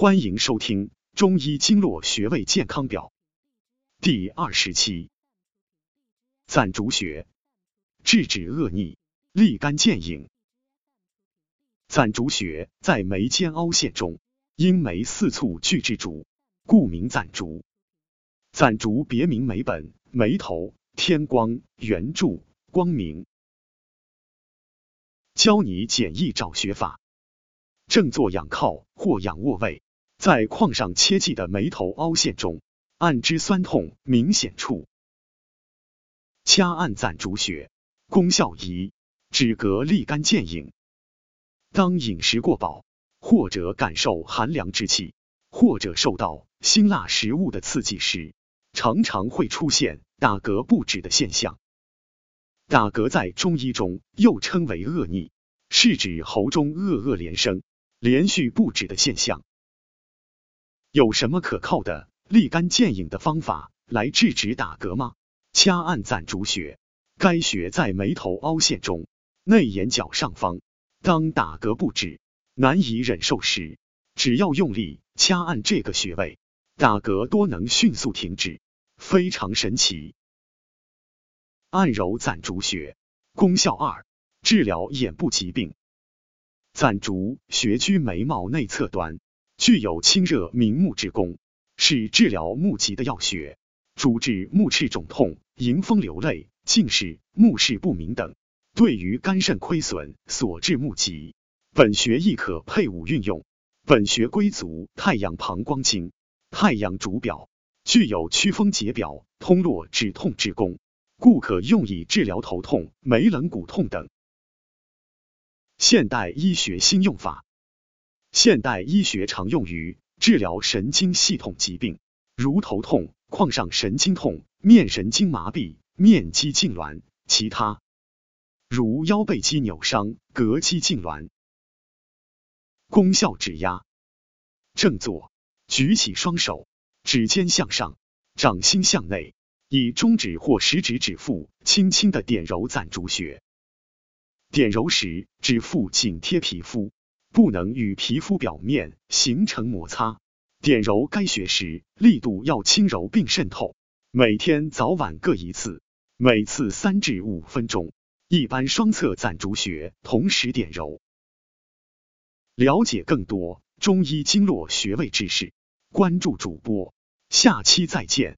[0.00, 3.12] 欢迎收听《中医经络穴位健康表》
[4.00, 5.10] 第二十期。
[6.46, 7.26] 攒竹穴，
[8.04, 8.96] 制止恶逆，
[9.32, 10.28] 立竿见影。
[11.88, 14.20] 攒竹穴在眉间凹陷中，
[14.54, 16.28] 因眉四簇聚之竹，
[16.64, 17.64] 故名攒竹。
[18.52, 23.26] 攒竹别名眉本、眉头、天光、圆柱、光明。
[25.34, 27.00] 教你简易找穴法。
[27.88, 29.82] 正坐仰靠或仰卧位，
[30.28, 32.60] 在眶上切记的眉头凹陷中，
[32.98, 34.86] 按之酸痛明显处，
[36.44, 37.70] 掐按攒竹穴，
[38.10, 38.92] 功效一：
[39.30, 40.70] 止嗝立竿见影。
[41.72, 42.84] 当饮食过饱，
[43.20, 45.14] 或者感受寒凉之气，
[45.48, 48.34] 或者受到辛辣食物的刺激时，
[48.74, 51.58] 常常会出现打嗝不止的现象。
[52.66, 55.32] 打嗝在中医中又称为恶逆，
[55.70, 57.62] 是指喉中恶恶连声。
[57.98, 59.42] 连续不止的现象，
[60.90, 65.14] 有什么可靠的立竿见影的方法来制止打嗝吗？
[65.52, 66.78] 掐按攒竹穴，
[67.18, 69.06] 该穴在眉头凹陷中，
[69.44, 70.60] 内眼角上方。
[71.00, 72.20] 当打嗝不止，
[72.54, 73.78] 难以忍受时，
[74.14, 76.38] 只要用力掐按这个穴位，
[76.76, 78.60] 打嗝多能迅速停止，
[78.96, 80.14] 非常神奇。
[81.70, 82.96] 按揉攒竹穴，
[83.34, 84.04] 功效二：
[84.42, 85.74] 治疗眼部疾病。
[86.72, 89.20] 攒竹穴居眉毛内侧端，
[89.58, 91.36] 具有清热明目之功，
[91.76, 93.58] 是治疗目疾的要穴，
[93.96, 98.36] 主治目赤肿痛、迎风流泪、近视、目视不明等。
[98.76, 101.34] 对于肝肾亏损所致目疾，
[101.74, 103.44] 本穴亦可配伍运用。
[103.84, 106.12] 本穴归足太阳膀胱经，
[106.50, 107.48] 太阳主表，
[107.82, 110.78] 具有祛风解表、通络止痛之功，
[111.18, 114.08] 故可用以治疗头痛、眉棱骨痛等。
[115.78, 117.44] 现代医学新用法，
[118.48, 121.98] 现代医学常用于治疗神经系统疾病，
[122.34, 127.82] 如头痛、眶上神经痛、面神经麻痹、面肌痉挛；其他
[128.70, 131.28] 如腰背肌扭伤、膈肌痉挛。
[132.88, 133.84] 功效指压。
[134.72, 135.30] 正坐，
[135.66, 136.66] 举起双手，
[137.02, 137.98] 指尖向上，
[138.34, 139.34] 掌心向内，
[139.68, 143.42] 以中指或食指指腹轻轻的点揉攒竹穴。
[144.50, 146.92] 点揉时，指腹紧贴皮肤，
[147.30, 150.18] 不能与皮肤表面形成摩擦。
[150.60, 153.76] 点揉该穴时，力度要轻柔并渗透。
[154.10, 155.82] 每天早晚各一次，
[156.16, 157.92] 每次三至五分钟。
[158.28, 161.00] 一般双侧攒竹穴同时点揉。
[162.54, 165.52] 了解更多中医经络穴位知识，
[165.92, 166.92] 关注主播，
[167.30, 168.36] 下期再见。